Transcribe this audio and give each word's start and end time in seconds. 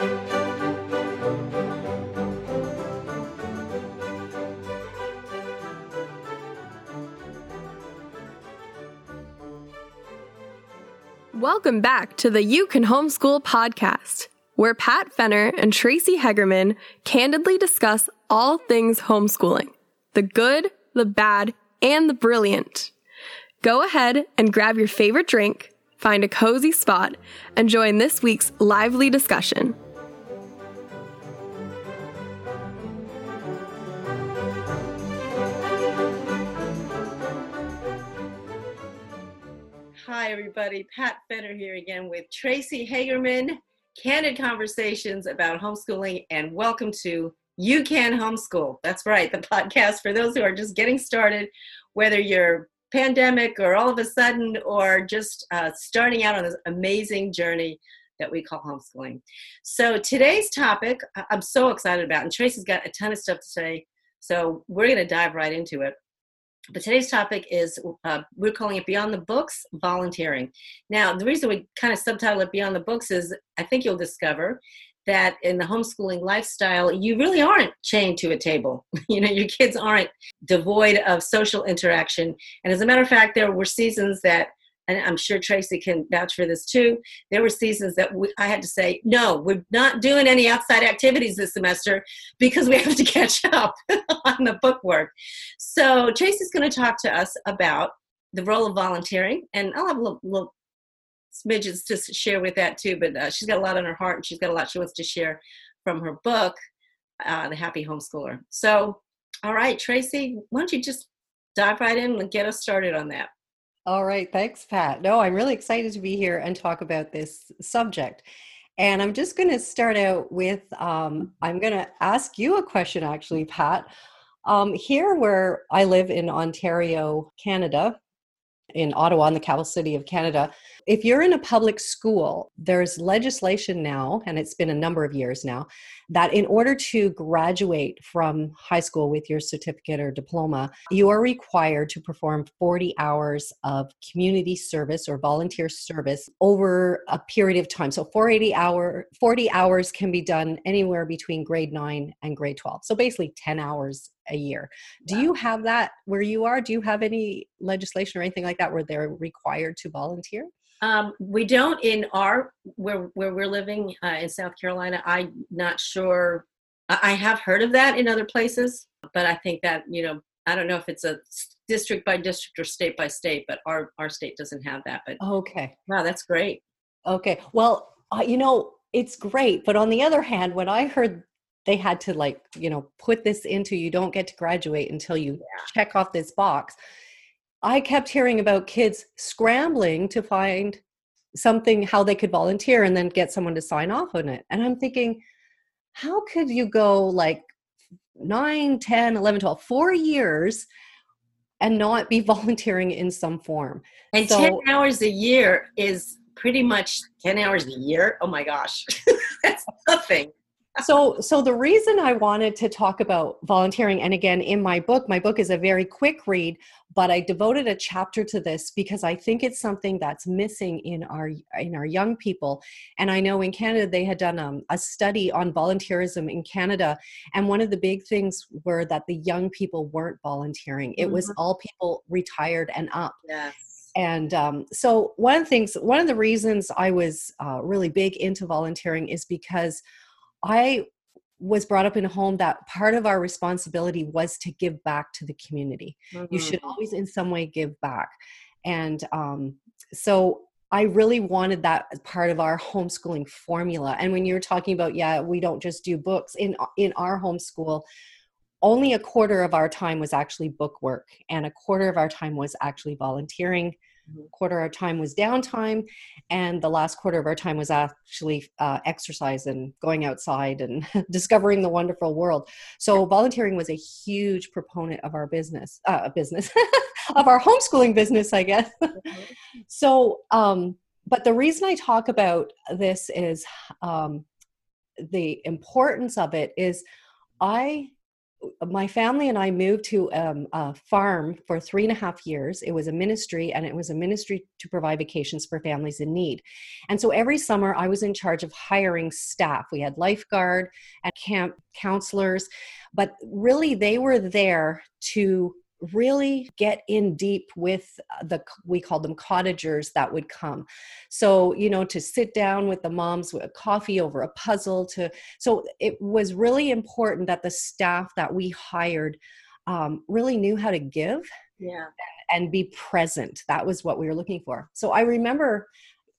Welcome 0.00 0.16
back 11.82 12.16
to 12.16 12.30
the 12.30 12.42
You 12.42 12.66
Can 12.66 12.86
Homeschool 12.86 13.44
podcast, 13.44 14.28
where 14.54 14.74
Pat 14.74 15.12
Fenner 15.12 15.52
and 15.58 15.70
Tracy 15.70 16.18
Hagerman 16.18 16.76
candidly 17.04 17.58
discuss 17.58 18.08
all 18.30 18.56
things 18.56 19.00
homeschooling 19.00 19.68
the 20.14 20.22
good, 20.22 20.70
the 20.94 21.04
bad, 21.04 21.52
and 21.82 22.08
the 22.08 22.14
brilliant. 22.14 22.90
Go 23.60 23.84
ahead 23.84 24.24
and 24.38 24.50
grab 24.50 24.78
your 24.78 24.88
favorite 24.88 25.26
drink, 25.26 25.72
find 25.98 26.24
a 26.24 26.28
cozy 26.28 26.72
spot, 26.72 27.18
and 27.54 27.68
join 27.68 27.98
this 27.98 28.22
week's 28.22 28.50
lively 28.58 29.10
discussion. 29.10 29.74
Hi, 40.12 40.32
everybody. 40.32 40.88
Pat 40.96 41.18
Fenner 41.28 41.54
here 41.54 41.76
again 41.76 42.08
with 42.08 42.24
Tracy 42.32 42.84
Hagerman. 42.84 43.58
Candid 44.02 44.36
conversations 44.36 45.28
about 45.28 45.60
homeschooling, 45.60 46.26
and 46.32 46.52
welcome 46.52 46.90
to 47.02 47.32
You 47.56 47.84
Can 47.84 48.18
Homeschool. 48.18 48.78
That's 48.82 49.06
right, 49.06 49.30
the 49.30 49.38
podcast 49.52 50.00
for 50.00 50.12
those 50.12 50.34
who 50.34 50.42
are 50.42 50.52
just 50.52 50.74
getting 50.74 50.98
started, 50.98 51.48
whether 51.92 52.18
you're 52.18 52.66
pandemic 52.90 53.60
or 53.60 53.76
all 53.76 53.88
of 53.88 54.00
a 54.00 54.04
sudden 54.04 54.58
or 54.66 55.02
just 55.02 55.46
uh, 55.52 55.70
starting 55.76 56.24
out 56.24 56.34
on 56.34 56.42
this 56.42 56.56
amazing 56.66 57.32
journey 57.32 57.78
that 58.18 58.32
we 58.32 58.42
call 58.42 58.60
homeschooling. 58.62 59.20
So 59.62 59.96
today's 59.96 60.50
topic, 60.50 60.98
I'm 61.30 61.40
so 61.40 61.68
excited 61.70 62.04
about, 62.04 62.24
and 62.24 62.32
Tracy's 62.32 62.64
got 62.64 62.84
a 62.84 62.90
ton 62.90 63.12
of 63.12 63.18
stuff 63.18 63.38
to 63.38 63.46
say. 63.46 63.86
So 64.18 64.64
we're 64.66 64.88
going 64.88 64.98
to 64.98 65.06
dive 65.06 65.36
right 65.36 65.52
into 65.52 65.82
it. 65.82 65.94
But 66.68 66.82
today's 66.82 67.10
topic 67.10 67.46
is 67.50 67.78
uh, 68.04 68.22
we're 68.36 68.52
calling 68.52 68.76
it 68.76 68.86
Beyond 68.86 69.14
the 69.14 69.18
Books 69.18 69.64
Volunteering. 69.74 70.52
Now, 70.88 71.16
the 71.16 71.24
reason 71.24 71.48
we 71.48 71.66
kind 71.80 71.92
of 71.92 71.98
subtitle 71.98 72.42
it 72.42 72.52
Beyond 72.52 72.76
the 72.76 72.80
Books 72.80 73.10
is 73.10 73.34
I 73.58 73.64
think 73.64 73.84
you'll 73.84 73.96
discover 73.96 74.60
that 75.06 75.36
in 75.42 75.58
the 75.58 75.64
homeschooling 75.64 76.20
lifestyle, 76.20 76.92
you 76.92 77.16
really 77.16 77.40
aren't 77.40 77.72
chained 77.82 78.18
to 78.18 78.32
a 78.32 78.38
table. 78.38 78.86
you 79.08 79.20
know, 79.20 79.30
your 79.30 79.48
kids 79.48 79.76
aren't 79.76 80.10
devoid 80.44 80.98
of 81.06 81.22
social 81.22 81.64
interaction. 81.64 82.34
And 82.64 82.72
as 82.72 82.80
a 82.80 82.86
matter 82.86 83.02
of 83.02 83.08
fact, 83.08 83.34
there 83.34 83.50
were 83.50 83.64
seasons 83.64 84.20
that 84.22 84.48
and 84.90 85.06
I'm 85.06 85.16
sure 85.16 85.38
Tracy 85.38 85.78
can 85.78 86.06
vouch 86.10 86.34
for 86.34 86.46
this 86.46 86.64
too. 86.66 86.98
There 87.30 87.42
were 87.42 87.48
seasons 87.48 87.94
that 87.96 88.14
we, 88.14 88.32
I 88.38 88.46
had 88.46 88.62
to 88.62 88.68
say, 88.68 89.00
no, 89.04 89.36
we're 89.36 89.64
not 89.70 90.00
doing 90.00 90.26
any 90.26 90.48
outside 90.48 90.82
activities 90.82 91.36
this 91.36 91.52
semester 91.52 92.04
because 92.38 92.68
we 92.68 92.78
have 92.78 92.96
to 92.96 93.04
catch 93.04 93.44
up 93.52 93.74
on 94.24 94.44
the 94.44 94.58
book 94.60 94.82
work. 94.82 95.12
So 95.58 96.10
Tracy's 96.12 96.50
going 96.50 96.68
to 96.68 96.74
talk 96.74 96.96
to 97.02 97.14
us 97.14 97.34
about 97.46 97.90
the 98.32 98.44
role 98.44 98.66
of 98.66 98.74
volunteering, 98.74 99.46
and 99.54 99.72
I'll 99.74 99.88
have 99.88 99.96
a 99.96 100.02
little, 100.02 100.20
little 100.22 100.54
smidgens 101.32 101.84
to 101.86 101.96
share 102.12 102.40
with 102.40 102.54
that 102.56 102.78
too. 102.78 102.98
But 102.98 103.16
uh, 103.16 103.30
she's 103.30 103.48
got 103.48 103.58
a 103.58 103.62
lot 103.62 103.76
on 103.76 103.84
her 103.84 103.94
heart, 103.94 104.16
and 104.16 104.26
she's 104.26 104.38
got 104.38 104.50
a 104.50 104.52
lot 104.52 104.70
she 104.70 104.78
wants 104.78 104.94
to 104.94 105.04
share 105.04 105.40
from 105.84 106.00
her 106.00 106.18
book, 106.24 106.56
uh, 107.24 107.48
The 107.48 107.56
Happy 107.56 107.84
Homeschooler. 107.84 108.40
So, 108.50 109.00
all 109.42 109.54
right, 109.54 109.78
Tracy, 109.78 110.38
why 110.50 110.60
don't 110.60 110.72
you 110.72 110.82
just 110.82 111.08
dive 111.56 111.80
right 111.80 111.96
in 111.96 112.20
and 112.20 112.30
get 112.30 112.46
us 112.46 112.60
started 112.60 112.94
on 112.94 113.08
that? 113.08 113.30
All 113.86 114.04
right, 114.04 114.30
thanks, 114.30 114.66
Pat. 114.66 115.00
No, 115.00 115.20
I'm 115.20 115.32
really 115.32 115.54
excited 115.54 115.92
to 115.92 116.00
be 116.00 116.14
here 116.14 116.38
and 116.38 116.54
talk 116.54 116.82
about 116.82 117.12
this 117.12 117.50
subject. 117.62 118.22
And 118.76 119.00
I'm 119.00 119.14
just 119.14 119.36
going 119.36 119.48
to 119.48 119.58
start 119.58 119.96
out 119.96 120.30
with 120.30 120.62
um, 120.78 121.32
I'm 121.40 121.58
going 121.58 121.72
to 121.72 121.88
ask 122.00 122.38
you 122.38 122.58
a 122.58 122.62
question, 122.62 123.02
actually, 123.02 123.46
Pat. 123.46 123.86
Um, 124.44 124.74
here, 124.74 125.14
where 125.14 125.62
I 125.70 125.84
live 125.84 126.10
in 126.10 126.28
Ontario, 126.28 127.32
Canada, 127.42 127.98
in 128.74 128.92
Ottawa, 128.94 129.28
in 129.28 129.34
the 129.34 129.40
capital 129.40 129.64
city 129.64 129.94
of 129.94 130.04
Canada, 130.04 130.52
if 130.86 131.04
you're 131.04 131.22
in 131.22 131.32
a 131.32 131.38
public 131.38 131.80
school, 131.80 132.52
there's 132.58 132.98
legislation 132.98 133.82
now, 133.82 134.22
and 134.26 134.38
it's 134.38 134.54
been 134.54 134.70
a 134.70 134.74
number 134.74 135.04
of 135.04 135.14
years 135.14 135.44
now, 135.44 135.66
that 136.08 136.34
in 136.34 136.46
order 136.46 136.74
to 136.74 137.10
graduate 137.10 137.98
from 138.04 138.52
high 138.56 138.80
school 138.80 139.10
with 139.10 139.30
your 139.30 139.40
certificate 139.40 140.00
or 140.00 140.10
diploma, 140.10 140.70
you 140.90 141.08
are 141.08 141.20
required 141.20 141.88
to 141.90 142.00
perform 142.00 142.44
40 142.58 142.94
hours 142.98 143.52
of 143.64 143.90
community 144.10 144.56
service 144.56 145.08
or 145.08 145.18
volunteer 145.18 145.68
service 145.68 146.28
over 146.40 147.04
a 147.08 147.18
period 147.18 147.58
of 147.58 147.68
time. 147.68 147.90
So 147.90 148.04
480 148.12 148.54
hour 148.54 149.06
40 149.18 149.50
hours 149.50 149.92
can 149.92 150.10
be 150.10 150.22
done 150.22 150.58
anywhere 150.64 151.06
between 151.06 151.44
grade 151.44 151.72
9 151.72 152.12
and 152.22 152.36
grade 152.36 152.56
12. 152.56 152.80
So 152.84 152.94
basically 152.94 153.32
10 153.36 153.58
hours 153.58 154.10
a 154.30 154.36
year. 154.36 154.68
Do 155.06 155.16
wow. 155.16 155.22
you 155.22 155.34
have 155.34 155.62
that 155.64 155.92
where 156.04 156.22
you 156.22 156.44
are? 156.44 156.60
Do 156.60 156.72
you 156.72 156.80
have 156.80 157.02
any 157.02 157.48
legislation 157.60 158.18
or 158.20 158.22
anything 158.22 158.44
like 158.44 158.58
that 158.58 158.72
where 158.72 158.84
they're 158.84 159.08
required 159.08 159.76
to 159.78 159.90
volunteer? 159.90 160.44
Um, 160.82 161.12
we 161.20 161.44
don't 161.44 161.82
in 161.84 162.06
our 162.12 162.52
where 162.76 163.10
where 163.14 163.34
we're 163.34 163.46
living 163.46 163.94
uh, 164.02 164.18
in 164.20 164.28
South 164.28 164.52
Carolina. 164.60 165.02
I'm 165.04 165.44
not 165.50 165.78
sure. 165.78 166.46
I 166.88 167.12
have 167.12 167.40
heard 167.40 167.62
of 167.62 167.70
that 167.72 167.98
in 167.98 168.08
other 168.08 168.24
places, 168.24 168.86
but 169.14 169.26
I 169.26 169.34
think 169.36 169.60
that 169.62 169.84
you 169.88 170.02
know 170.02 170.20
I 170.46 170.54
don't 170.54 170.66
know 170.66 170.76
if 170.76 170.88
it's 170.88 171.04
a 171.04 171.18
district 171.68 172.04
by 172.04 172.16
district 172.16 172.58
or 172.58 172.64
state 172.64 172.96
by 172.96 173.08
state, 173.08 173.44
but 173.46 173.60
our 173.66 173.92
our 173.98 174.08
state 174.08 174.36
doesn't 174.36 174.62
have 174.62 174.82
that. 174.86 175.02
But 175.06 175.18
okay, 175.22 175.76
wow, 175.86 176.02
that's 176.02 176.22
great. 176.22 176.62
Okay, 177.06 177.40
well, 177.52 177.92
uh, 178.10 178.24
you 178.26 178.38
know 178.38 178.72
it's 178.92 179.16
great, 179.16 179.64
but 179.64 179.76
on 179.76 179.90
the 179.90 180.02
other 180.02 180.22
hand, 180.22 180.54
when 180.54 180.68
I 180.68 180.86
heard 180.86 181.22
they 181.66 181.76
had 181.76 182.00
to 182.00 182.14
like 182.14 182.40
you 182.56 182.70
know 182.70 182.88
put 182.98 183.22
this 183.22 183.44
into 183.44 183.76
you 183.76 183.90
don't 183.90 184.14
get 184.14 184.26
to 184.28 184.36
graduate 184.36 184.90
until 184.90 185.16
you 185.16 185.34
yeah. 185.34 185.64
check 185.74 185.94
off 185.94 186.12
this 186.12 186.32
box 186.32 186.74
I 187.62 187.80
kept 187.80 188.08
hearing 188.08 188.40
about 188.40 188.66
kids 188.66 189.06
scrambling 189.16 190.08
to 190.10 190.22
find 190.22 190.78
something 191.36 191.82
how 191.82 192.02
they 192.02 192.14
could 192.14 192.30
volunteer 192.30 192.84
and 192.84 192.96
then 192.96 193.08
get 193.08 193.32
someone 193.32 193.54
to 193.54 193.62
sign 193.62 193.90
off 193.90 194.14
on 194.14 194.28
it. 194.28 194.44
And 194.50 194.62
I'm 194.62 194.76
thinking, 194.76 195.22
how 195.92 196.22
could 196.24 196.48
you 196.48 196.66
go 196.66 197.06
like 197.06 197.42
9, 198.16 198.78
10, 198.78 199.16
11, 199.16 199.40
12, 199.40 199.62
four 199.62 199.92
years 199.92 200.66
and 201.60 201.76
not 201.78 202.08
be 202.08 202.20
volunteering 202.34 202.90
in 202.92 203.10
some 203.10 203.38
form? 203.38 203.82
And 204.14 204.28
so, 204.28 204.38
10 204.38 204.58
hours 204.68 205.02
a 205.02 205.10
year 205.10 205.68
is 205.76 206.18
pretty 206.34 206.62
much 206.62 207.00
10 207.22 207.38
hours 207.38 207.66
a 207.66 207.78
year. 207.78 208.16
Oh 208.22 208.26
my 208.26 208.42
gosh, 208.42 208.86
that's 209.42 209.64
nothing 209.86 210.32
so 210.82 211.18
so 211.20 211.42
the 211.42 211.52
reason 211.52 211.98
i 211.98 212.12
wanted 212.12 212.54
to 212.54 212.68
talk 212.68 213.00
about 213.00 213.38
volunteering 213.44 214.00
and 214.02 214.14
again 214.14 214.40
in 214.40 214.62
my 214.62 214.78
book 214.78 215.08
my 215.08 215.18
book 215.18 215.38
is 215.38 215.50
a 215.50 215.58
very 215.58 215.84
quick 215.84 216.26
read 216.26 216.56
but 216.94 217.10
i 217.10 217.20
devoted 217.20 217.66
a 217.66 217.74
chapter 217.74 218.24
to 218.24 218.40
this 218.40 218.70
because 218.70 219.04
i 219.04 219.14
think 219.14 219.42
it's 219.42 219.60
something 219.60 219.98
that's 219.98 220.26
missing 220.26 220.78
in 220.80 221.04
our 221.04 221.30
in 221.58 221.74
our 221.74 221.86
young 221.86 222.16
people. 222.16 222.62
And 222.98 223.10
i 223.10 223.20
know 223.20 223.42
in 223.42 223.52
canada 223.52 223.86
they 223.86 224.04
had 224.04 224.18
done 224.18 224.38
um, 224.38 224.62
a 224.70 224.78
study 224.78 225.30
on 225.30 225.52
volunteerism 225.52 226.30
in 226.30 226.42
canada 226.42 226.98
and 227.34 227.48
one 227.48 227.60
of 227.60 227.70
the 227.70 227.76
big 227.76 228.04
things 228.06 228.46
were 228.64 228.84
that 228.86 229.04
the 229.06 229.16
young 229.16 229.50
people 229.50 229.86
weren't 229.88 230.18
volunteering. 230.22 230.94
It 230.96 231.04
mm-hmm. 231.04 231.14
was 231.14 231.32
all 231.36 231.56
people 231.56 232.04
retired 232.08 232.70
and 232.74 232.88
up. 232.92 233.14
Yes. 233.28 233.54
And 233.96 234.32
um, 234.34 234.66
so 234.72 235.14
one 235.16 235.36
of 235.36 235.44
the 235.44 235.48
things 235.48 235.74
one 235.74 235.98
of 236.00 236.06
the 236.06 236.14
reasons 236.14 236.70
i 236.76 236.90
was 236.90 237.32
uh, 237.44 237.60
really 237.62 237.88
big 237.88 238.16
into 238.16 238.46
volunteering 238.46 239.08
is 239.08 239.24
because 239.24 239.82
I 240.42 240.86
was 241.40 241.64
brought 241.64 241.86
up 241.86 241.96
in 241.96 242.04
a 242.04 242.08
home 242.08 242.36
that 242.36 242.66
part 242.66 242.94
of 242.94 243.06
our 243.06 243.18
responsibility 243.18 244.04
was 244.04 244.38
to 244.38 244.52
give 244.52 244.82
back 244.84 245.12
to 245.14 245.24
the 245.24 245.34
community. 245.34 245.96
Mm-hmm. 246.12 246.26
You 246.32 246.38
should 246.38 246.60
always, 246.62 246.92
in 246.92 247.06
some 247.06 247.30
way, 247.30 247.46
give 247.46 247.80
back. 247.80 248.10
And 248.64 249.02
um, 249.10 249.56
so 249.92 250.42
I 250.70 250.82
really 250.82 251.18
wanted 251.18 251.62
that 251.62 251.86
part 252.04 252.30
of 252.30 252.38
our 252.38 252.58
homeschooling 252.58 253.28
formula. 253.28 253.96
And 253.98 254.12
when 254.12 254.24
you're 254.24 254.38
talking 254.38 254.74
about, 254.74 254.94
yeah, 254.94 255.20
we 255.20 255.40
don't 255.40 255.60
just 255.60 255.84
do 255.84 255.96
books 255.96 256.36
in 256.36 256.56
in 256.76 256.92
our 256.96 257.20
homeschool, 257.20 257.82
only 258.62 258.92
a 258.92 258.98
quarter 258.98 259.42
of 259.42 259.54
our 259.54 259.68
time 259.68 259.98
was 259.98 260.12
actually 260.12 260.50
book 260.50 260.82
work, 260.82 261.08
and 261.28 261.46
a 261.46 261.50
quarter 261.50 261.88
of 261.88 261.96
our 261.96 262.08
time 262.08 262.36
was 262.36 262.54
actually 262.60 262.94
volunteering. 262.94 263.74
Quarter 264.32 264.58
of 264.58 264.62
our 264.62 264.68
time 264.68 264.98
was 264.98 265.14
downtime 265.14 265.84
and 266.30 266.62
the 266.62 266.68
last 266.68 266.96
quarter 266.96 267.18
of 267.18 267.26
our 267.26 267.34
time 267.34 267.56
was 267.56 267.70
actually 267.70 268.48
uh, 268.58 268.78
exercise 268.84 269.46
and 269.46 269.72
going 269.80 270.04
outside 270.04 270.60
and 270.60 270.86
discovering 271.10 271.62
the 271.62 271.68
wonderful 271.68 272.14
world 272.14 272.48
so 272.78 273.04
volunteering 273.06 273.56
was 273.56 273.70
a 273.70 273.74
huge 273.74 274.50
proponent 274.52 275.00
of 275.04 275.14
our 275.14 275.26
business 275.26 275.80
uh, 275.86 276.08
business 276.10 276.50
of 277.16 277.28
our 277.28 277.40
homeschooling 277.40 277.94
business 277.94 278.32
i 278.32 278.42
guess 278.42 278.70
mm-hmm. 278.82 279.08
so 279.68 280.20
um, 280.30 280.76
but 281.06 281.24
the 281.24 281.32
reason 281.32 281.64
i 281.64 281.74
talk 281.74 282.08
about 282.08 282.52
this 282.76 283.10
is 283.14 283.44
um, 283.82 284.24
the 285.10 285.40
importance 285.44 286.18
of 286.18 286.34
it 286.34 286.52
is 286.56 286.84
i 287.40 287.88
my 288.66 288.86
family 288.86 289.28
and 289.28 289.38
I 289.38 289.50
moved 289.50 289.84
to 289.86 290.12
um, 290.12 290.46
a 290.52 290.74
farm 290.74 291.36
for 291.46 291.60
three 291.60 291.84
and 291.84 291.92
a 291.92 291.94
half 291.94 292.26
years. 292.26 292.62
It 292.62 292.72
was 292.72 292.88
a 292.88 292.92
ministry, 292.92 293.52
and 293.52 293.66
it 293.66 293.74
was 293.74 293.90
a 293.90 293.94
ministry 293.94 294.44
to 294.58 294.68
provide 294.68 294.98
vacations 294.98 295.46
for 295.46 295.60
families 295.60 296.00
in 296.00 296.12
need. 296.12 296.42
And 296.88 297.00
so 297.00 297.10
every 297.10 297.38
summer, 297.38 297.74
I 297.74 297.88
was 297.88 298.02
in 298.02 298.14
charge 298.14 298.42
of 298.42 298.52
hiring 298.52 299.10
staff. 299.10 299.66
We 299.72 299.80
had 299.80 299.98
lifeguard 299.98 300.68
and 301.04 301.12
camp 301.14 301.54
counselors, 301.74 302.48
but 302.94 303.14
really, 303.22 303.74
they 303.74 303.98
were 303.98 304.18
there 304.18 304.82
to 305.12 305.54
really 305.92 306.50
get 306.56 306.82
in 306.88 307.16
deep 307.16 307.50
with 307.56 307.98
uh, 308.10 308.24
the 308.26 308.42
we 308.64 308.80
called 308.80 309.02
them 309.02 309.14
cottagers 309.14 309.92
that 309.92 310.12
would 310.12 310.28
come. 310.28 310.66
So 311.08 311.54
you 311.54 311.70
know 311.70 311.84
to 311.84 312.00
sit 312.00 312.34
down 312.34 312.68
with 312.68 312.82
the 312.82 312.90
moms 312.90 313.32
with 313.32 313.44
a 313.44 313.48
coffee 313.48 314.00
over 314.00 314.22
a 314.22 314.28
puzzle 314.28 314.86
to 314.86 315.10
so 315.38 315.64
it 315.78 316.00
was 316.00 316.34
really 316.34 316.70
important 316.70 317.26
that 317.26 317.42
the 317.42 317.50
staff 317.50 318.12
that 318.16 318.32
we 318.32 318.50
hired 318.50 319.18
um, 319.66 320.02
really 320.08 320.36
knew 320.36 320.56
how 320.56 320.70
to 320.70 320.78
give 320.78 321.22
yeah. 321.58 321.86
and 322.32 322.50
be 322.50 322.72
present. 322.74 323.42
That 323.48 323.64
was 323.66 323.84
what 323.84 323.98
we 323.98 324.06
were 324.06 324.14
looking 324.14 324.40
for. 324.44 324.68
So 324.72 324.92
i 324.92 325.00
remember 325.00 325.68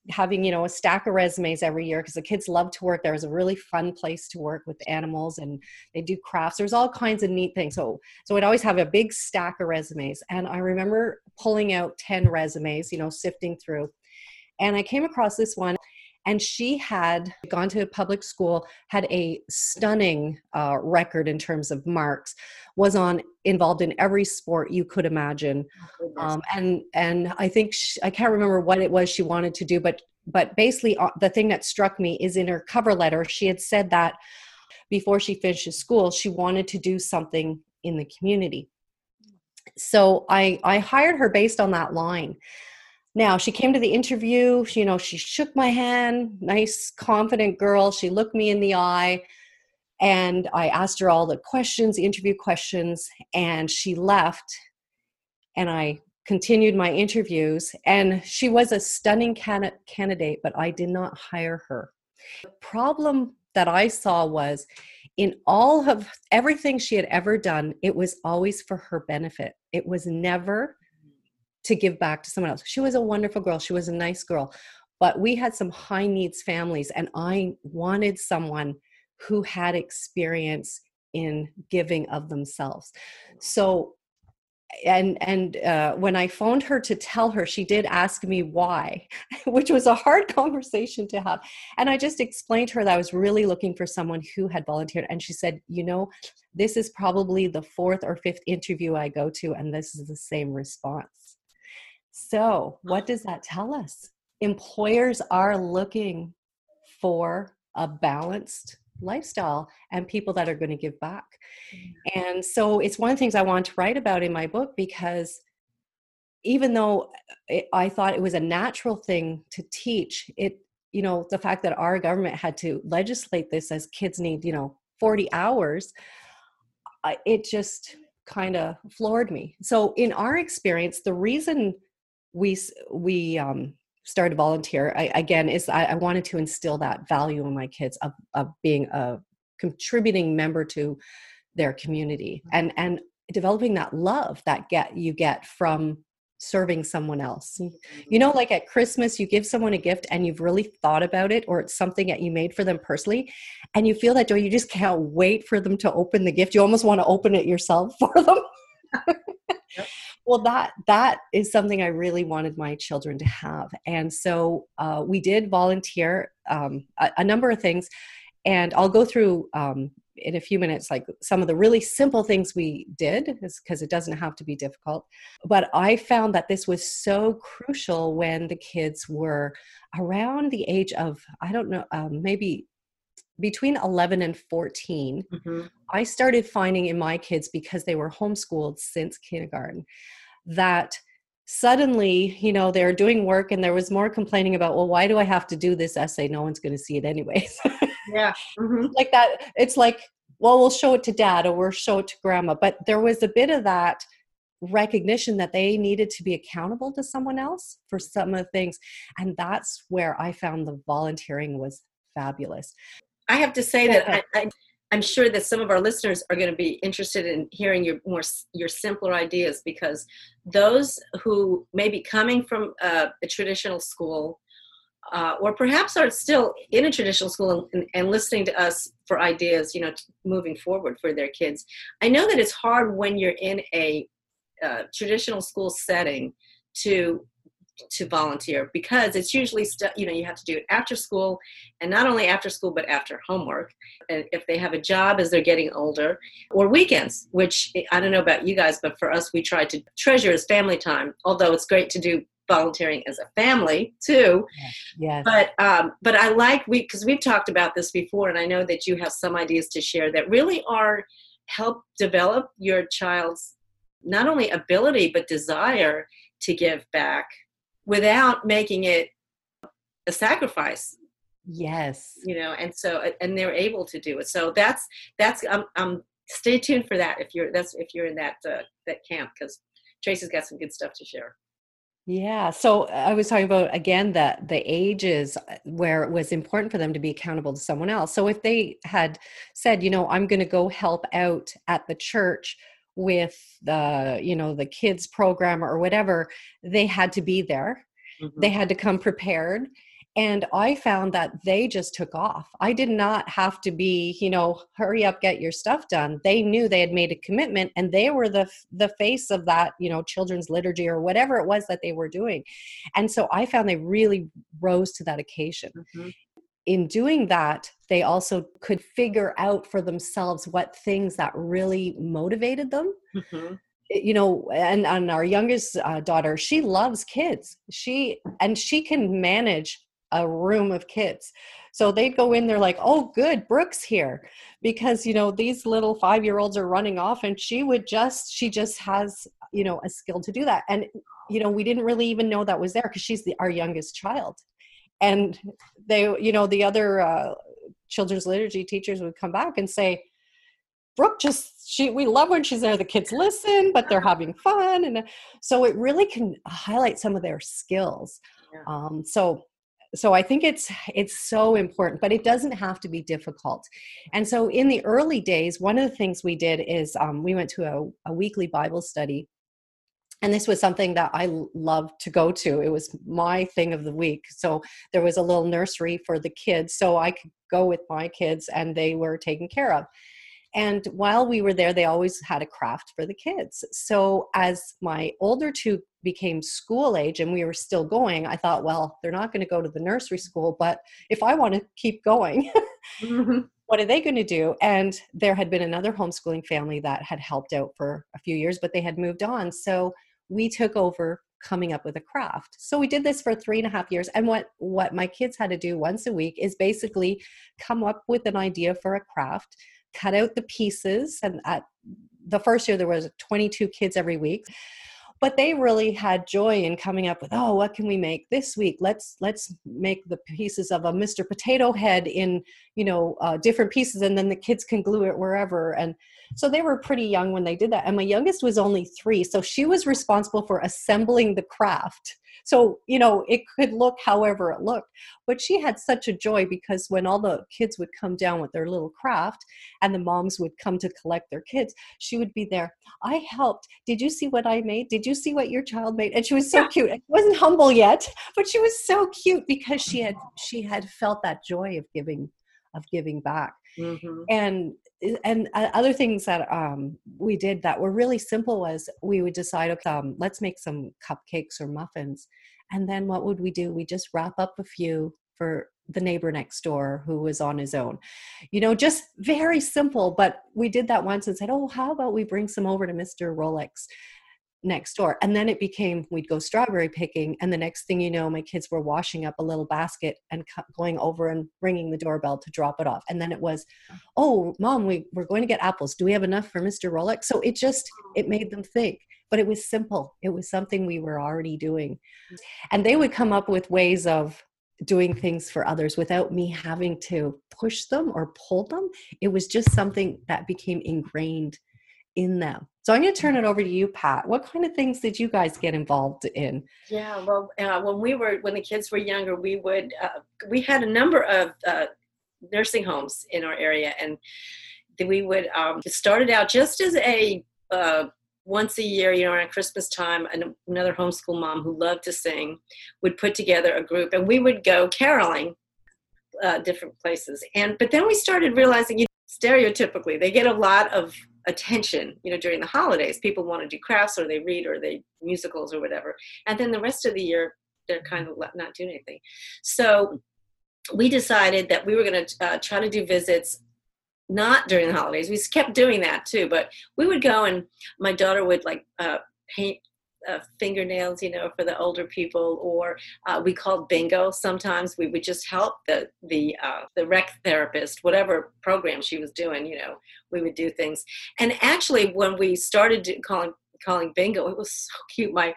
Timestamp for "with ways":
493.47-494.05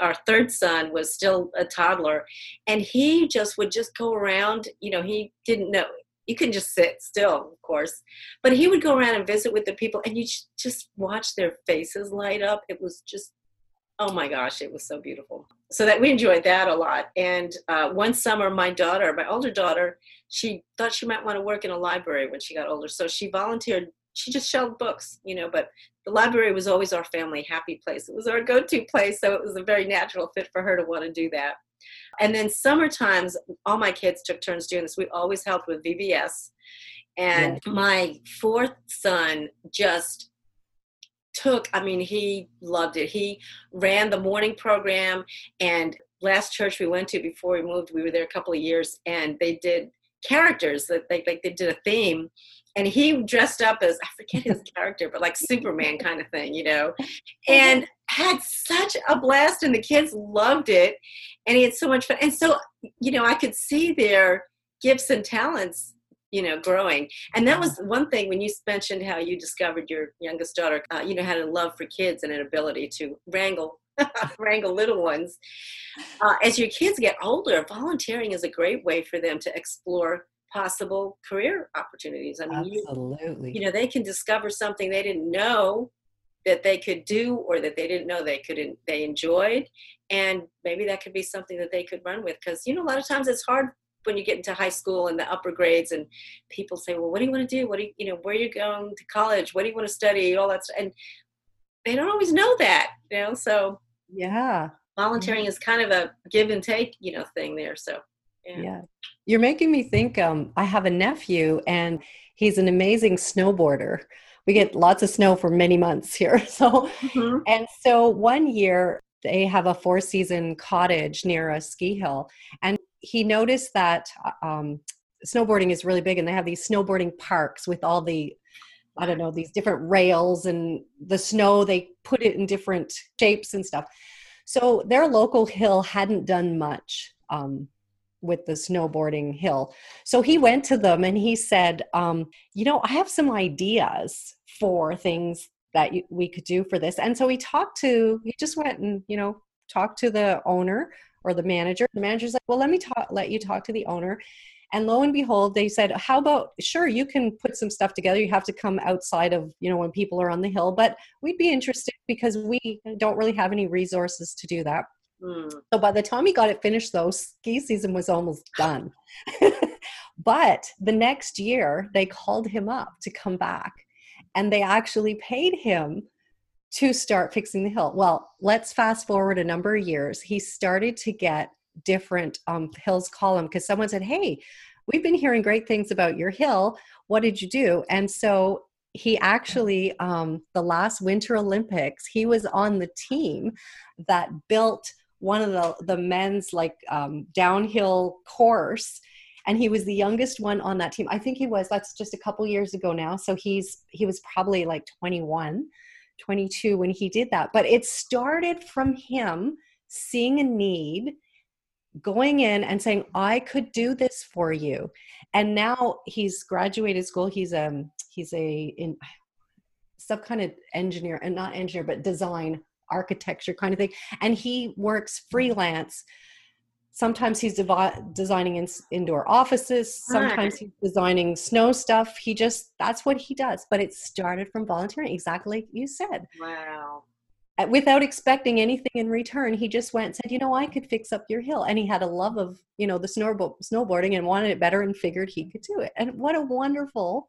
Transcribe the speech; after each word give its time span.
our 0.00 0.14
third 0.26 0.50
son 0.50 0.92
was 0.92 1.14
still 1.14 1.50
a 1.56 1.64
toddler, 1.64 2.24
and 2.66 2.80
he 2.80 3.28
just 3.28 3.58
would 3.58 3.70
just 3.70 3.96
go 3.96 4.14
around. 4.14 4.68
You 4.80 4.90
know, 4.90 5.02
he 5.02 5.32
didn't 5.44 5.70
know 5.70 5.86
you 6.28 6.36
can 6.36 6.52
just 6.52 6.74
sit 6.74 7.02
still, 7.02 7.52
of 7.52 7.62
course. 7.62 8.02
But 8.42 8.52
he 8.52 8.68
would 8.68 8.82
go 8.82 8.96
around 8.96 9.16
and 9.16 9.26
visit 9.26 9.52
with 9.52 9.64
the 9.64 9.72
people, 9.72 10.02
and 10.04 10.16
you 10.16 10.26
just 10.58 10.90
watch 10.96 11.34
their 11.34 11.54
faces 11.66 12.12
light 12.12 12.42
up. 12.42 12.62
It 12.68 12.80
was 12.80 13.02
just, 13.08 13.32
oh 13.98 14.12
my 14.12 14.28
gosh, 14.28 14.62
it 14.62 14.72
was 14.72 14.86
so 14.86 15.00
beautiful. 15.00 15.48
So 15.70 15.84
that 15.84 16.00
we 16.00 16.10
enjoyed 16.10 16.44
that 16.44 16.68
a 16.68 16.74
lot. 16.74 17.06
And 17.16 17.52
uh, 17.68 17.90
one 17.90 18.14
summer, 18.14 18.48
my 18.48 18.70
daughter, 18.70 19.12
my 19.12 19.28
older 19.28 19.50
daughter, 19.50 19.98
she 20.28 20.62
thought 20.76 20.94
she 20.94 21.06
might 21.06 21.24
want 21.24 21.36
to 21.36 21.42
work 21.42 21.64
in 21.64 21.70
a 21.70 21.76
library 21.76 22.30
when 22.30 22.40
she 22.40 22.54
got 22.54 22.68
older. 22.68 22.88
So 22.88 23.08
she 23.08 23.30
volunteered. 23.30 23.88
She 24.14 24.30
just 24.32 24.48
shelved 24.48 24.78
books, 24.78 25.20
you 25.24 25.34
know, 25.34 25.48
but 25.50 25.68
the 26.04 26.12
library 26.12 26.52
was 26.52 26.66
always 26.66 26.92
our 26.92 27.04
family 27.04 27.46
happy 27.48 27.80
place. 27.84 28.08
It 28.08 28.14
was 28.14 28.26
our 28.26 28.40
go 28.40 28.62
to 28.62 28.84
place. 28.84 29.20
So 29.20 29.34
it 29.34 29.42
was 29.42 29.56
a 29.56 29.62
very 29.62 29.86
natural 29.86 30.30
fit 30.34 30.48
for 30.52 30.62
her 30.62 30.76
to 30.76 30.84
want 30.84 31.04
to 31.04 31.12
do 31.12 31.28
that. 31.30 31.54
And 32.20 32.34
then 32.34 32.48
summer 32.48 32.88
times, 32.88 33.36
all 33.66 33.76
my 33.76 33.92
kids 33.92 34.22
took 34.22 34.40
turns 34.40 34.66
doing 34.66 34.82
this. 34.82 34.96
We 34.96 35.06
always 35.08 35.44
helped 35.44 35.68
with 35.68 35.84
VBS. 35.84 36.50
And 37.16 37.60
yeah. 37.64 37.72
my 37.72 38.20
fourth 38.40 38.74
son 38.86 39.48
just 39.70 40.30
took, 41.34 41.68
I 41.72 41.82
mean, 41.82 42.00
he 42.00 42.48
loved 42.60 42.96
it. 42.96 43.08
He 43.08 43.40
ran 43.72 44.10
the 44.10 44.20
morning 44.20 44.54
program. 44.56 45.24
And 45.60 45.96
last 46.22 46.52
church 46.52 46.80
we 46.80 46.86
went 46.86 47.08
to 47.08 47.20
before 47.20 47.52
we 47.52 47.62
moved, 47.62 47.90
we 47.94 48.02
were 48.02 48.10
there 48.10 48.24
a 48.24 48.28
couple 48.28 48.52
of 48.52 48.60
years, 48.60 48.98
and 49.06 49.36
they 49.40 49.56
did 49.62 49.90
characters 50.26 50.86
that 50.86 51.08
they 51.08 51.22
like 51.28 51.40
they 51.44 51.50
did 51.50 51.68
a 51.68 51.76
theme 51.84 52.28
and 52.74 52.88
he 52.88 53.22
dressed 53.22 53.62
up 53.62 53.78
as 53.82 53.98
I 54.02 54.08
forget 54.16 54.42
his 54.42 54.62
character, 54.76 55.08
but 55.08 55.20
like 55.20 55.36
Superman 55.36 55.98
kind 55.98 56.20
of 56.20 56.28
thing, 56.28 56.54
you 56.54 56.64
know, 56.64 56.92
and 57.48 57.86
had 58.08 58.40
such 58.42 58.96
a 59.08 59.18
blast, 59.18 59.62
and 59.62 59.74
the 59.74 59.82
kids 59.82 60.12
loved 60.12 60.68
it 60.68 60.96
and 61.48 61.56
he 61.56 61.64
had 61.64 61.74
so 61.74 61.88
much 61.88 62.06
fun. 62.06 62.18
And 62.20 62.32
so, 62.32 62.56
you 63.00 63.10
know, 63.10 63.24
I 63.24 63.34
could 63.34 63.54
see 63.54 63.92
their 63.92 64.44
gifts 64.82 65.10
and 65.10 65.24
talents, 65.24 65.94
you 66.30 66.42
know, 66.42 66.60
growing. 66.60 67.08
And 67.34 67.46
that 67.48 67.60
was 67.60 67.78
one 67.78 68.10
thing 68.10 68.28
when 68.28 68.40
you 68.40 68.50
mentioned 68.66 69.04
how 69.04 69.18
you 69.18 69.38
discovered 69.38 69.88
your 69.88 70.08
youngest 70.20 70.56
daughter, 70.56 70.82
uh, 70.92 71.00
you 71.00 71.14
know, 71.14 71.22
had 71.22 71.38
a 71.38 71.46
love 71.46 71.72
for 71.76 71.86
kids 71.86 72.22
and 72.22 72.32
an 72.32 72.40
ability 72.40 72.88
to 72.98 73.18
wrangle. 73.32 73.80
wrangle 74.38 74.72
little 74.72 75.02
ones. 75.02 75.38
Uh, 76.20 76.34
as 76.44 76.56
your 76.56 76.68
kids 76.68 77.00
get 77.00 77.16
older, 77.20 77.66
volunteering 77.68 78.30
is 78.30 78.44
a 78.44 78.48
great 78.48 78.84
way 78.84 79.02
for 79.02 79.18
them 79.18 79.40
to 79.40 79.52
explore 79.56 80.26
possible 80.52 81.18
career 81.28 81.68
opportunities. 81.76 82.40
I 82.40 82.46
mean, 82.46 82.80
absolutely. 82.86 83.50
You, 83.50 83.54
you 83.54 83.66
know, 83.66 83.72
they 83.72 83.88
can 83.88 84.04
discover 84.04 84.50
something 84.50 84.88
they 84.88 85.02
didn't 85.02 85.28
know 85.28 85.90
that 86.46 86.62
they 86.62 86.78
could 86.78 87.04
do 87.04 87.36
or 87.36 87.60
that 87.60 87.76
they 87.76 87.86
didn't 87.88 88.06
know 88.06 88.22
they 88.22 88.38
could 88.38 88.58
they 88.86 89.04
enjoyed 89.04 89.66
and 90.10 90.42
maybe 90.64 90.86
that 90.86 91.02
could 91.02 91.12
be 91.12 91.22
something 91.22 91.58
that 91.58 91.70
they 91.72 91.82
could 91.82 92.00
run 92.04 92.22
with 92.22 92.36
because 92.42 92.62
you 92.64 92.74
know 92.74 92.82
a 92.82 92.88
lot 92.88 92.98
of 92.98 93.06
times 93.06 93.28
it's 93.28 93.42
hard 93.42 93.70
when 94.04 94.16
you 94.16 94.24
get 94.24 94.36
into 94.36 94.54
high 94.54 94.68
school 94.68 95.08
and 95.08 95.18
the 95.18 95.30
upper 95.30 95.52
grades 95.52 95.92
and 95.92 96.06
people 96.50 96.76
say 96.76 96.94
well 96.94 97.10
what 97.10 97.18
do 97.18 97.24
you 97.24 97.30
want 97.30 97.48
to 97.48 97.56
do? 97.56 97.68
What 97.68 97.78
do 97.78 97.84
you 97.84 97.92
you 97.98 98.06
know 98.06 98.18
where 98.22 98.34
are 98.34 98.38
you 98.38 98.52
going 98.52 98.94
to 98.96 99.04
college? 99.06 99.54
What 99.54 99.62
do 99.62 99.68
you 99.68 99.74
want 99.74 99.86
to 99.86 99.92
study? 99.92 100.36
All 100.36 100.48
that 100.48 100.64
stuff 100.64 100.76
and 100.78 100.92
they 101.88 101.96
don't 101.96 102.10
always 102.10 102.32
know 102.32 102.54
that 102.58 102.90
you 103.10 103.18
know 103.18 103.34
so 103.34 103.80
yeah. 104.12 104.68
volunteering 104.96 105.46
is 105.46 105.58
kind 105.58 105.80
of 105.80 105.90
a 105.90 106.12
give 106.30 106.50
and 106.50 106.62
take 106.62 106.94
you 107.00 107.12
know 107.12 107.24
thing 107.34 107.56
there 107.56 107.76
so 107.76 107.98
yeah, 108.44 108.60
yeah. 108.60 108.80
you're 109.26 109.40
making 109.40 109.70
me 109.70 109.82
think 109.82 110.18
um, 110.18 110.52
i 110.56 110.64
have 110.64 110.84
a 110.84 110.90
nephew 110.90 111.60
and 111.66 112.02
he's 112.34 112.56
an 112.58 112.68
amazing 112.68 113.16
snowboarder. 113.16 113.98
We 114.46 114.52
get 114.54 114.74
lots 114.74 115.02
of 115.02 115.10
snow 115.10 115.34
for 115.34 115.50
many 115.50 115.76
months 115.76 116.14
here 116.14 116.38
so 116.46 116.90
mm-hmm. 117.00 117.38
and 117.46 117.66
so 117.80 118.08
one 118.08 118.46
year 118.46 119.00
they 119.24 119.46
have 119.46 119.66
a 119.66 119.74
four 119.74 120.00
season 120.00 120.56
cottage 120.56 121.24
near 121.24 121.50
a 121.50 121.60
ski 121.60 121.98
hill 121.98 122.30
and 122.62 122.78
he 123.00 123.24
noticed 123.24 123.72
that 123.74 124.08
um, 124.42 124.80
snowboarding 125.26 125.70
is 125.70 125.84
really 125.84 126.00
big 126.00 126.18
and 126.18 126.26
they 126.26 126.32
have 126.32 126.44
these 126.44 126.66
snowboarding 126.66 127.16
parks 127.18 127.66
with 127.66 127.82
all 127.82 128.00
the 128.00 128.34
i 128.96 129.06
don't 129.06 129.18
know 129.18 129.30
these 129.30 129.50
different 129.50 129.88
rails 129.88 130.46
and 130.46 130.80
the 131.06 131.18
snow 131.18 131.64
they 131.64 131.90
put 132.04 132.22
it 132.22 132.36
in 132.36 132.46
different 132.46 132.92
shapes 133.18 133.54
and 133.54 133.64
stuff 133.64 133.84
so 134.44 134.82
their 134.86 135.06
local 135.06 135.44
hill 135.44 135.82
hadn't 135.82 136.24
done 136.24 136.58
much 136.58 137.14
um, 137.30 137.68
with 138.20 138.46
the 138.46 138.52
snowboarding 138.52 139.36
hill 139.36 139.74
so 140.04 140.22
he 140.22 140.38
went 140.38 140.64
to 140.64 140.76
them 140.76 141.04
and 141.04 141.18
he 141.18 141.34
said 141.34 141.82
um, 141.94 142.26
you 142.54 142.64
know 142.64 142.80
i 142.84 142.88
have 142.88 143.08
some 143.08 143.30
ideas 143.30 144.36
for 144.58 144.94
things 144.96 145.48
that 145.74 145.92
we 146.10 146.28
could 146.28 146.44
do 146.44 146.64
for 146.64 146.78
this. 146.78 146.98
And 146.98 147.16
so 147.16 147.28
he 147.28 147.36
talked 147.36 147.78
to, 147.80 148.20
he 148.24 148.34
just 148.38 148.56
went 148.56 148.78
and, 148.78 149.02
you 149.06 149.16
know, 149.16 149.42
talked 149.68 149.98
to 150.00 150.10
the 150.10 150.40
owner 150.44 150.90
or 151.24 151.34
the 151.34 151.42
manager. 151.42 151.86
The 151.94 152.00
manager's 152.00 152.32
like, 152.32 152.42
well, 152.48 152.58
let 152.58 152.70
me 152.70 152.78
talk, 152.78 153.08
let 153.10 153.30
you 153.30 153.38
talk 153.38 153.64
to 153.64 153.72
the 153.72 153.86
owner. 153.86 154.20
And 154.72 154.86
lo 154.86 155.02
and 155.02 155.12
behold, 155.12 155.54
they 155.54 155.68
said, 155.68 155.92
how 155.92 156.18
about, 156.18 156.50
sure, 156.60 156.86
you 156.86 157.06
can 157.06 157.32
put 157.32 157.56
some 157.56 157.70
stuff 157.70 157.94
together. 157.94 158.20
You 158.20 158.28
have 158.30 158.44
to 158.44 158.52
come 158.52 158.78
outside 158.80 159.32
of, 159.32 159.50
you 159.60 159.70
know, 159.70 159.78
when 159.78 159.90
people 159.90 160.20
are 160.20 160.30
on 160.30 160.42
the 160.42 160.50
hill, 160.50 160.72
but 160.72 160.96
we'd 161.22 161.38
be 161.38 161.50
interested 161.50 161.94
because 162.06 162.36
we 162.36 162.80
don't 162.98 163.16
really 163.16 163.32
have 163.32 163.52
any 163.52 163.66
resources 163.66 164.34
to 164.34 164.46
do 164.46 164.62
that. 164.64 164.84
Mm. 165.22 165.50
So 165.72 165.78
by 165.78 165.90
the 165.90 166.02
time 166.02 166.26
he 166.26 166.32
got 166.32 166.50
it 166.50 166.62
finished, 166.62 166.92
though, 166.92 167.10
ski 167.10 167.60
season 167.60 167.94
was 167.94 168.10
almost 168.10 168.50
done. 168.58 168.92
but 170.24 170.66
the 170.80 170.92
next 170.92 171.38
year, 171.38 171.88
they 171.94 172.04
called 172.04 172.46
him 172.46 172.68
up 172.68 172.92
to 173.02 173.10
come 173.10 173.38
back 173.38 173.72
and 174.34 174.52
they 174.52 174.62
actually 174.62 175.14
paid 175.16 175.54
him 175.54 176.02
to 176.70 176.92
start 176.92 177.32
fixing 177.32 177.64
the 177.64 177.70
hill. 177.70 177.92
Well, 177.94 178.30
let's 178.40 178.72
fast 178.72 179.06
forward 179.06 179.38
a 179.38 179.44
number 179.44 179.76
of 179.76 179.86
years. 179.86 180.20
He 180.20 180.38
started 180.38 180.96
to 180.98 181.12
get 181.12 181.50
different 181.84 182.38
um, 182.46 182.70
hills 182.84 183.10
him 183.20 183.46
because 183.46 183.66
someone 183.66 183.88
said, 183.88 184.02
Hey, 184.02 184.40
we've 184.86 185.02
been 185.02 185.14
hearing 185.14 185.42
great 185.42 185.66
things 185.66 185.90
about 185.90 186.16
your 186.16 186.30
hill. 186.30 186.78
What 187.06 187.20
did 187.20 187.40
you 187.40 187.48
do? 187.48 187.84
And 187.88 188.10
so 188.10 188.64
he 188.92 189.18
actually, 189.18 189.98
um, 189.98 190.42
the 190.54 190.62
last 190.62 191.00
Winter 191.00 191.36
Olympics, 191.36 192.06
he 192.06 192.26
was 192.26 192.46
on 192.46 192.78
the 192.78 192.90
team 192.96 193.52
that 194.08 194.30
built 194.48 194.92
one 195.20 195.42
of 195.42 195.52
the, 195.52 195.74
the 195.84 195.96
men's 195.96 196.52
like 196.52 196.76
um, 196.90 197.26
downhill 197.32 198.18
course 198.24 199.00
and 199.46 199.58
he 199.58 199.68
was 199.68 199.84
the 199.84 199.94
youngest 199.94 200.38
one 200.40 200.60
on 200.60 200.78
that 200.78 200.92
team 200.92 201.08
i 201.10 201.18
think 201.18 201.36
he 201.36 201.46
was 201.46 201.68
that's 201.68 201.94
just 201.94 202.14
a 202.14 202.18
couple 202.18 202.46
years 202.46 202.74
ago 202.74 202.92
now 202.92 203.16
so 203.16 203.34
he's 203.34 203.78
he 203.88 204.06
was 204.06 204.20
probably 204.32 204.64
like 204.64 204.86
21 205.00 205.66
22 206.24 206.76
when 206.76 206.90
he 206.90 207.08
did 207.08 207.28
that 207.30 207.50
but 207.52 207.66
it 207.66 207.84
started 207.84 208.62
from 208.64 208.94
him 208.94 209.56
seeing 209.88 210.40
a 210.40 210.44
need 210.44 211.14
going 212.02 212.40
in 212.40 212.64
and 212.64 212.80
saying 212.80 213.04
i 213.14 213.38
could 213.40 213.72
do 213.72 213.94
this 213.94 214.22
for 214.22 214.52
you. 214.52 214.90
And 215.34 215.54
now 215.54 215.98
he's 216.06 216.42
graduated 216.42 217.06
school. 217.06 217.26
He's 217.26 217.52
um 217.52 217.90
he's 218.10 218.32
a 218.32 218.74
in 218.78 218.96
some 219.98 220.20
kind 220.20 220.40
of 220.40 220.52
engineer 220.74 221.18
and 221.22 221.34
not 221.34 221.54
engineer 221.54 221.84
but 221.84 222.02
design 222.02 222.60
architecture 222.90 223.54
kind 223.54 223.74
of 223.74 223.78
thing. 223.78 223.92
And 224.20 224.34
he 224.34 224.74
works 224.76 225.26
freelance 225.30 226.04
sometimes 226.98 227.38
he's 227.38 227.54
devi- 227.54 227.96
designing 228.12 228.56
in, 228.56 228.66
indoor 228.90 229.28
offices. 229.30 230.04
Ah, 230.08 230.12
sometimes 230.14 230.54
right. 230.54 230.60
he's 230.60 230.70
designing 230.82 231.36
snow 231.36 231.70
stuff. 231.70 232.18
He 232.18 232.34
just 232.34 232.72
that's 232.78 233.06
what 233.06 233.18
he 233.18 233.34
does. 233.34 233.66
But 233.70 233.80
it 233.80 233.94
started 233.94 234.50
from 234.50 234.66
volunteering 234.66 235.12
exactly 235.12 235.58
like 235.58 235.68
you 235.72 235.86
said. 235.86 236.26
Wow. 236.40 237.04
Uh, 237.56 237.66
without 237.68 238.02
expecting 238.02 238.60
anything 238.60 238.92
in 238.94 239.08
return 239.08 239.52
he 239.52 239.66
just 239.66 239.92
went 239.92 240.06
and 240.06 240.14
said 240.14 240.30
you 240.30 240.38
know 240.38 240.54
i 240.54 240.64
could 240.64 240.88
fix 240.88 241.12
up 241.12 241.24
your 241.28 241.40
hill. 241.40 241.62
And 241.64 241.78
he 241.78 241.86
had 241.86 242.02
a 242.02 242.06
love 242.06 242.36
of 242.36 242.58
you 242.78 242.86
know 242.86 242.98
the 242.98 243.08
snowbo- 243.08 243.56
snowboarding 243.62 244.16
and 244.16 244.26
wanted 244.26 244.50
it 244.50 244.60
better 244.60 244.82
and 244.82 244.96
figured 244.96 245.30
he 245.30 245.44
could 245.44 245.62
do 245.62 245.80
it. 245.80 245.92
And 245.96 246.14
what 246.14 246.34
a 246.34 246.40
wonderful 246.40 247.28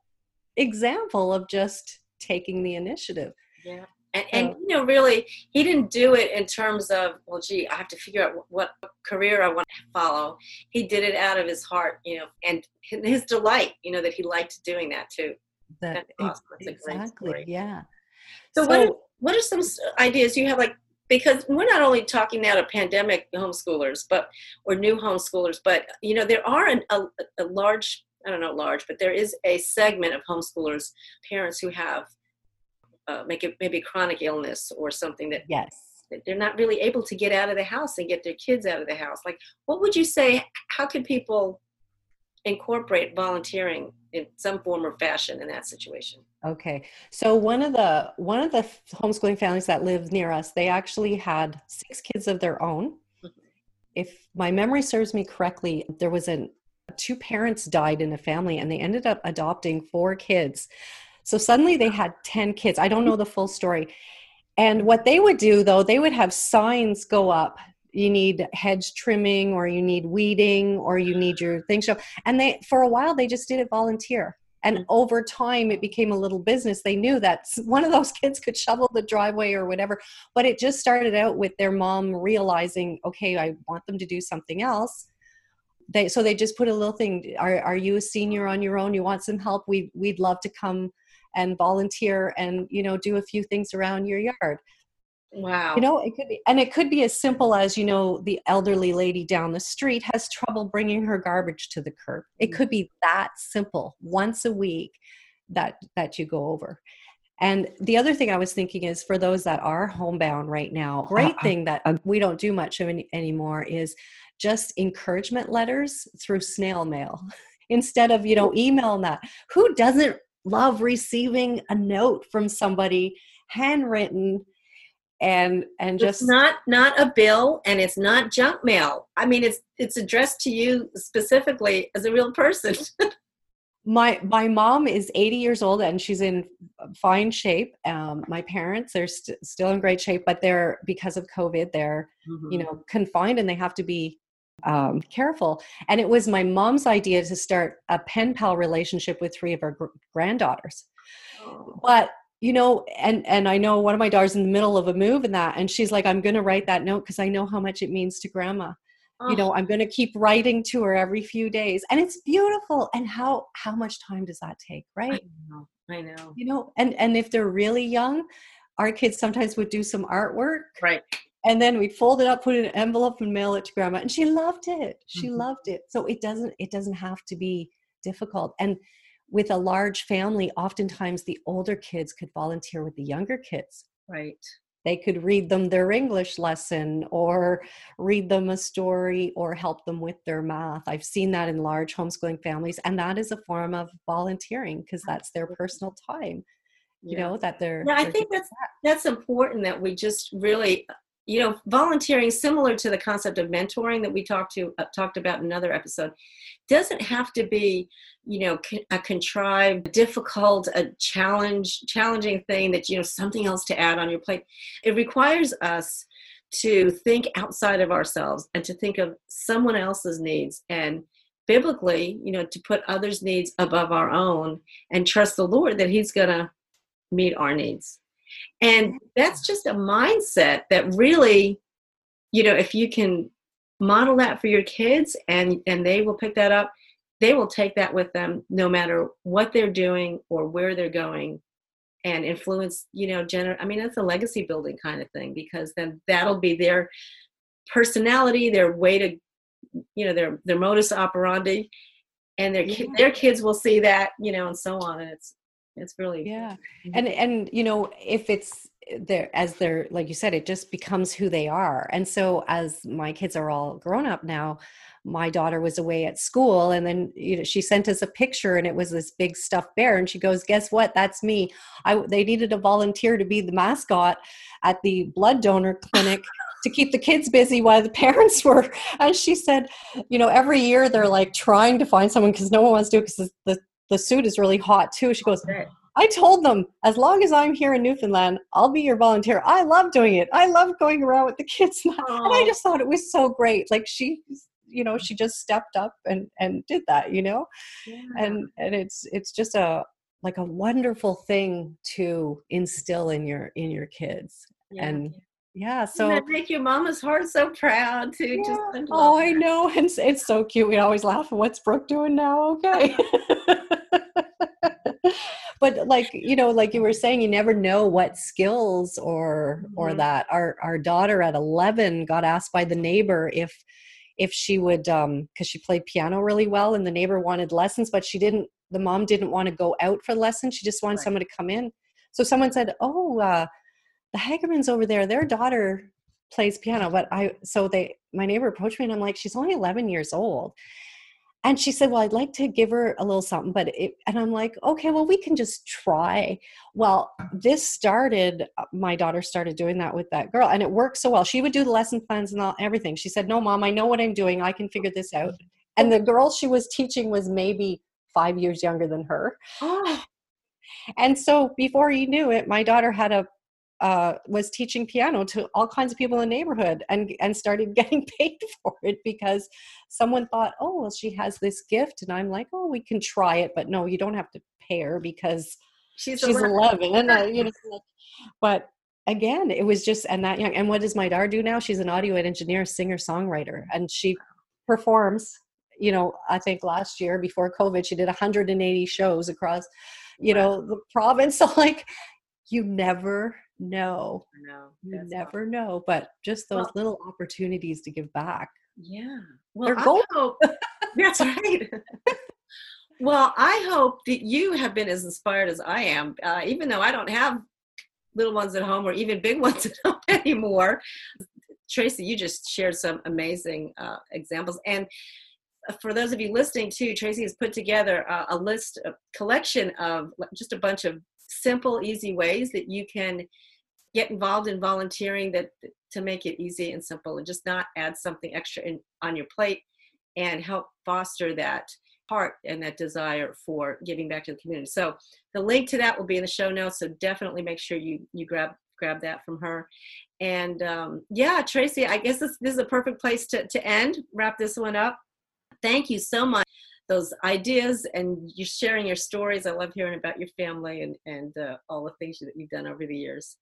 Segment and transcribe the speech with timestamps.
[0.57, 3.33] example of just taking the initiative.
[3.63, 7.67] Yeah and, and you know really he didn't do it in terms of well gee
[7.67, 8.71] i have to figure out what
[9.05, 10.37] career i want to follow.
[10.69, 14.13] He did it out of his heart you know and his delight you know that
[14.13, 15.33] he liked doing that too.
[15.81, 16.43] That, awesome.
[16.61, 17.83] exactly yeah.
[18.55, 19.61] So, so what what are some
[19.99, 20.75] ideas you have like
[21.07, 24.29] because we're not only talking now to pandemic homeschoolers but
[24.65, 27.03] or new homeschoolers but you know there are an, a,
[27.39, 30.91] a large i don't know large but there is a segment of homeschoolers
[31.29, 32.05] parents who have
[33.09, 35.69] uh, make it maybe chronic illness or something that yes.
[36.25, 38.81] they're not really able to get out of the house and get their kids out
[38.81, 39.19] of the house.
[39.25, 41.59] Like what would you say how could people
[42.45, 46.21] incorporate volunteering in some form or fashion in that situation?
[46.45, 46.83] Okay.
[47.11, 51.15] So one of the one of the homeschooling families that lived near us they actually
[51.15, 52.93] had six kids of their own.
[53.25, 53.29] Mm-hmm.
[53.95, 56.49] if my memory serves me correctly there was an
[56.97, 60.69] two parents died in a family and they ended up adopting four kids
[61.23, 62.79] so suddenly they had 10 kids.
[62.79, 63.87] I don't know the full story.
[64.59, 67.57] And what they would do though they would have signs go up.
[67.91, 72.39] You need hedge trimming or you need weeding or you need your thing show and
[72.39, 74.35] they for a while they just did it volunteer.
[74.63, 74.85] And mm.
[74.89, 76.81] over time it became a little business.
[76.83, 80.01] They knew that one of those kids could shovel the driveway or whatever.
[80.35, 84.19] But it just started out with their mom realizing okay i want them to do
[84.19, 85.07] something else.
[85.87, 88.77] They so they just put a little thing are, are you a senior on your
[88.77, 88.93] own?
[88.93, 89.63] You want some help?
[89.69, 90.91] We we'd love to come
[91.35, 94.59] and volunteer and you know do a few things around your yard
[95.31, 95.75] Wow.
[95.75, 98.39] You know, it could be, and it could be as simple as, you know, the
[98.47, 102.23] elderly lady down the street has trouble bringing her garbage to the curb.
[102.39, 102.53] It mm.
[102.53, 104.91] could be that simple once a week
[105.49, 106.81] that, that you go over.
[107.41, 111.05] And the other thing I was thinking is for those that are homebound right now,
[111.07, 113.95] great uh, thing that we don't do much of any, anymore is
[114.39, 117.21] just encouragement letters through snail mail
[117.69, 119.21] instead of, you know, email that.
[119.53, 123.15] Who doesn't love receiving a note from somebody
[123.49, 124.45] handwritten
[125.21, 129.07] and and just it's not not a bill and it's not junk mail.
[129.17, 132.75] I mean it's it's addressed to you specifically as a real person.
[133.85, 136.45] My my mom is 80 years old and she's in
[136.95, 137.75] fine shape.
[137.85, 142.09] Um, my parents are st- still in great shape but they're because of covid they're
[142.29, 142.51] mm-hmm.
[142.51, 144.19] you know confined and they have to be
[144.63, 149.35] um, careful and it was my mom's idea to start a pen pal relationship with
[149.35, 150.85] three of our gr- granddaughters.
[151.41, 151.79] Oh.
[151.81, 154.87] but you know and and i know one of my daughters in the middle of
[154.87, 157.27] a move and that and she's like i'm going to write that note because i
[157.27, 158.71] know how much it means to grandma.
[159.19, 159.29] Oh.
[159.29, 161.83] you know i'm going to keep writing to her every few days.
[161.89, 165.13] And it's beautiful and how how much time does that take right?
[165.13, 166.33] i know i know.
[166.35, 168.23] You know and and if they're really young
[168.77, 171.03] our kids sometimes would do some artwork right
[171.49, 173.73] and then we'd fold it up put it in an envelope and mail it to
[173.73, 175.37] grandma and she loved it she mm-hmm.
[175.37, 177.69] loved it so it doesn't it doesn't have to be
[178.01, 178.77] difficult and
[179.31, 183.85] with a large family, oftentimes the older kids could volunteer with the younger kids.
[184.07, 184.43] Right.
[184.85, 187.61] They could read them their English lesson or
[187.97, 190.83] read them a story or help them with their math.
[190.87, 195.01] I've seen that in large homeschooling families, and that is a form of volunteering because
[195.05, 196.43] that's their personal time.
[197.01, 197.27] You yeah.
[197.27, 197.83] know that they're.
[197.85, 198.69] Yeah, I they're think that's that.
[198.83, 200.87] that's important that we just really
[201.29, 205.15] you know volunteering similar to the concept of mentoring that we talked to uh, talked
[205.15, 206.11] about in another episode
[206.67, 207.87] doesn't have to be
[208.25, 208.57] you know
[208.89, 214.09] a contrived difficult a challenge challenging thing that you know something else to add on
[214.09, 214.43] your plate.
[214.83, 216.05] It requires us
[216.61, 221.03] to think outside of ourselves and to think of someone else's needs and
[221.47, 224.59] biblically you know to put others needs above our own
[224.91, 226.49] and trust the lord that he's going to
[227.11, 227.99] meet our needs
[228.61, 231.59] and that's just a mindset that really,
[232.31, 233.29] you know, if you can
[233.79, 236.71] model that for your kids and and they will pick that up,
[237.19, 241.41] they will take that with them no matter what they're doing or where they're going
[242.05, 245.73] and influence, you know, gener I mean, that's a legacy building kind of thing because
[245.75, 246.89] then that'll be their
[247.73, 249.17] personality, their way to
[249.95, 251.69] you know, their their modus operandi
[252.37, 252.85] and their yeah.
[252.97, 255.35] their kids will see that, you know, and so on and it's
[255.81, 256.55] it's really yeah.
[256.93, 261.13] and and you know if it's there as they're like you said it just becomes
[261.13, 261.89] who they are.
[261.91, 264.59] And so as my kids are all grown up now
[265.05, 268.57] my daughter was away at school and then you know she sent us a picture
[268.57, 270.93] and it was this big stuffed bear and she goes guess what?
[270.93, 271.51] That's me.
[271.85, 274.17] I they needed a volunteer to be the mascot
[274.63, 276.23] at the blood donor clinic
[276.63, 278.69] to keep the kids busy while the parents were.
[278.99, 279.69] And she said
[280.09, 282.97] you know every year they're like trying to find someone because no one wants to
[282.97, 285.13] do it because the the suit is really hot too.
[285.13, 285.43] She goes,
[285.95, 289.41] I told them, as long as I'm here in Newfoundland, I'll be your volunteer.
[289.45, 290.29] I love doing it.
[290.31, 291.81] I love going around with the kids.
[291.85, 293.69] And I just thought it was so great.
[293.69, 294.21] Like she,
[294.65, 297.45] you know, she just stepped up and, and did that, you know?
[297.85, 298.01] Yeah.
[298.17, 299.83] And, and it's, it's just a,
[300.23, 304.45] like a wonderful thing to instill in your, in your kids.
[304.71, 304.85] Yeah.
[304.85, 305.15] And
[305.55, 308.43] yeah so that make your mama's heart so proud to yeah.
[308.45, 312.51] just oh i know it's, it's so cute we always laugh what's brooke doing now
[312.51, 312.95] okay
[315.59, 319.73] but like you know like you were saying you never know what skills or mm-hmm.
[319.77, 323.53] or that our our daughter at 11 got asked by the neighbor if
[324.17, 327.89] if she would um because she played piano really well and the neighbor wanted lessons
[327.89, 330.97] but she didn't the mom didn't want to go out for lessons she just wanted
[330.97, 331.03] right.
[331.03, 331.71] someone to come in
[332.11, 333.45] so someone said oh uh
[334.13, 335.91] the hagermans over there their daughter
[336.31, 339.53] plays piano, but I so they my neighbor approached me and I'm like, she's only
[339.53, 340.53] 11 years old.
[341.45, 344.19] And she said, Well, I'd like to give her a little something, but it, and
[344.19, 346.37] I'm like, Okay, well, we can just try.
[346.73, 350.97] Well, this started, uh, my daughter started doing that with that girl, and it worked
[350.97, 351.23] so well.
[351.23, 352.95] She would do the lesson plans and all, everything.
[352.95, 354.41] She said, No, mom, I know what I'm doing.
[354.41, 355.33] I can figure this out.
[355.77, 357.81] And the girl she was teaching was maybe
[358.13, 359.37] five years younger than her.
[359.61, 360.03] Oh.
[360.97, 363.25] And so before you knew it, my daughter had a
[363.81, 367.73] uh, was teaching piano to all kinds of people in the neighborhood and and started
[367.75, 369.47] getting paid for it because
[369.89, 373.37] someone thought, oh, well, she has this gift, and I'm like, oh, we can try
[373.37, 375.57] it, but no, you don't have to pay her because
[375.95, 376.83] she's, she's 11.
[376.83, 376.95] 11.
[376.95, 377.81] and I, you know,
[378.41, 378.69] but
[379.07, 380.53] again, it was just and that young.
[380.55, 381.59] And what does my daughter do now?
[381.59, 384.15] She's an audio engineer, singer, songwriter, and she
[384.67, 385.33] performs.
[385.79, 389.63] You know, I think last year before COVID, she did 180 shows across,
[390.19, 390.41] you wow.
[390.41, 391.37] know, the province.
[391.37, 391.87] So like,
[392.49, 394.25] you never know.
[394.41, 395.51] No, you never awesome.
[395.51, 395.83] know.
[395.85, 398.49] But just those well, little opportunities to give back.
[398.77, 399.19] Yeah.
[399.53, 400.37] Well, I hope
[400.95, 401.69] that's right.
[402.99, 406.81] well, I hope that you have been as inspired as I am, uh, even though
[406.81, 407.41] I don't have
[408.15, 410.81] little ones at home or even big ones at home anymore.
[411.69, 414.59] Tracy, you just shared some amazing uh, examples.
[414.65, 414.87] And
[415.69, 418.93] uh, for those of you listening too, Tracy has put together uh, a list, a
[419.15, 423.21] collection of just a bunch of simple, easy ways that you can
[423.93, 425.49] get involved in volunteering that
[425.91, 429.25] to make it easy and simple and just not add something extra in, on your
[429.33, 429.61] plate
[430.17, 431.65] and help foster that
[432.09, 434.65] heart and that desire for giving back to the community.
[434.65, 434.95] So
[435.33, 436.79] the link to that will be in the show notes.
[436.79, 439.67] So definitely make sure you you grab grab that from her.
[440.19, 443.99] And um, yeah, Tracy, I guess this, this is a perfect place to, to end,
[444.13, 444.97] wrap this one up.
[445.61, 446.47] Thank you so much
[446.89, 449.45] those ideas and you sharing your stories.
[449.45, 452.67] I love hearing about your family and, and uh, all the things that you've done
[452.67, 453.37] over the years.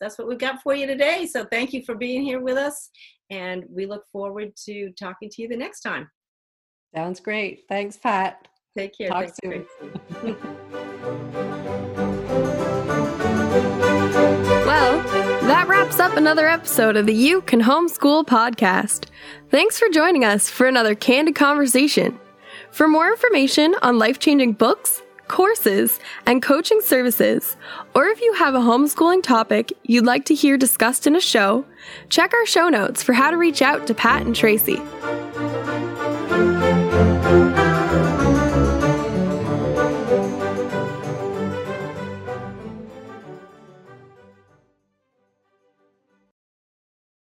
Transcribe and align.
That's 0.00 0.16
what 0.18 0.28
we've 0.28 0.38
got 0.38 0.62
for 0.62 0.74
you 0.74 0.86
today. 0.86 1.26
So 1.26 1.44
thank 1.50 1.72
you 1.72 1.82
for 1.84 1.96
being 1.96 2.22
here 2.22 2.40
with 2.40 2.56
us. 2.56 2.90
And 3.30 3.64
we 3.68 3.86
look 3.86 4.04
forward 4.12 4.52
to 4.66 4.92
talking 4.92 5.28
to 5.30 5.42
you 5.42 5.48
the 5.48 5.56
next 5.56 5.80
time. 5.80 6.08
Sounds 6.94 7.18
great. 7.20 7.64
Thanks, 7.68 7.96
Pat. 7.96 8.46
Take 8.76 8.96
care. 8.96 9.08
Talk 9.08 9.30
soon. 9.42 9.66
well, 14.64 15.02
that 15.42 15.66
wraps 15.66 15.98
up 15.98 16.16
another 16.16 16.46
episode 16.46 16.96
of 16.96 17.06
the 17.06 17.14
You 17.14 17.40
Can 17.40 17.62
Homeschool 17.62 18.26
podcast. 18.26 19.06
Thanks 19.50 19.78
for 19.78 19.88
joining 19.88 20.24
us 20.24 20.48
for 20.48 20.66
another 20.66 20.94
candid 20.94 21.34
conversation. 21.34 22.20
For 22.76 22.86
more 22.88 23.08
information 23.08 23.74
on 23.80 23.98
life 23.98 24.18
changing 24.18 24.52
books, 24.52 25.00
courses, 25.28 25.98
and 26.26 26.42
coaching 26.42 26.82
services, 26.82 27.56
or 27.94 28.04
if 28.04 28.20
you 28.20 28.34
have 28.34 28.54
a 28.54 28.58
homeschooling 28.58 29.22
topic 29.22 29.72
you'd 29.84 30.04
like 30.04 30.26
to 30.26 30.34
hear 30.34 30.58
discussed 30.58 31.06
in 31.06 31.16
a 31.16 31.20
show, 31.22 31.64
check 32.10 32.34
our 32.34 32.44
show 32.44 32.68
notes 32.68 33.02
for 33.02 33.14
how 33.14 33.30
to 33.30 33.38
reach 33.38 33.62
out 33.62 33.86
to 33.86 33.94
Pat 33.94 34.26
and 34.26 34.36
Tracy. 34.36 34.76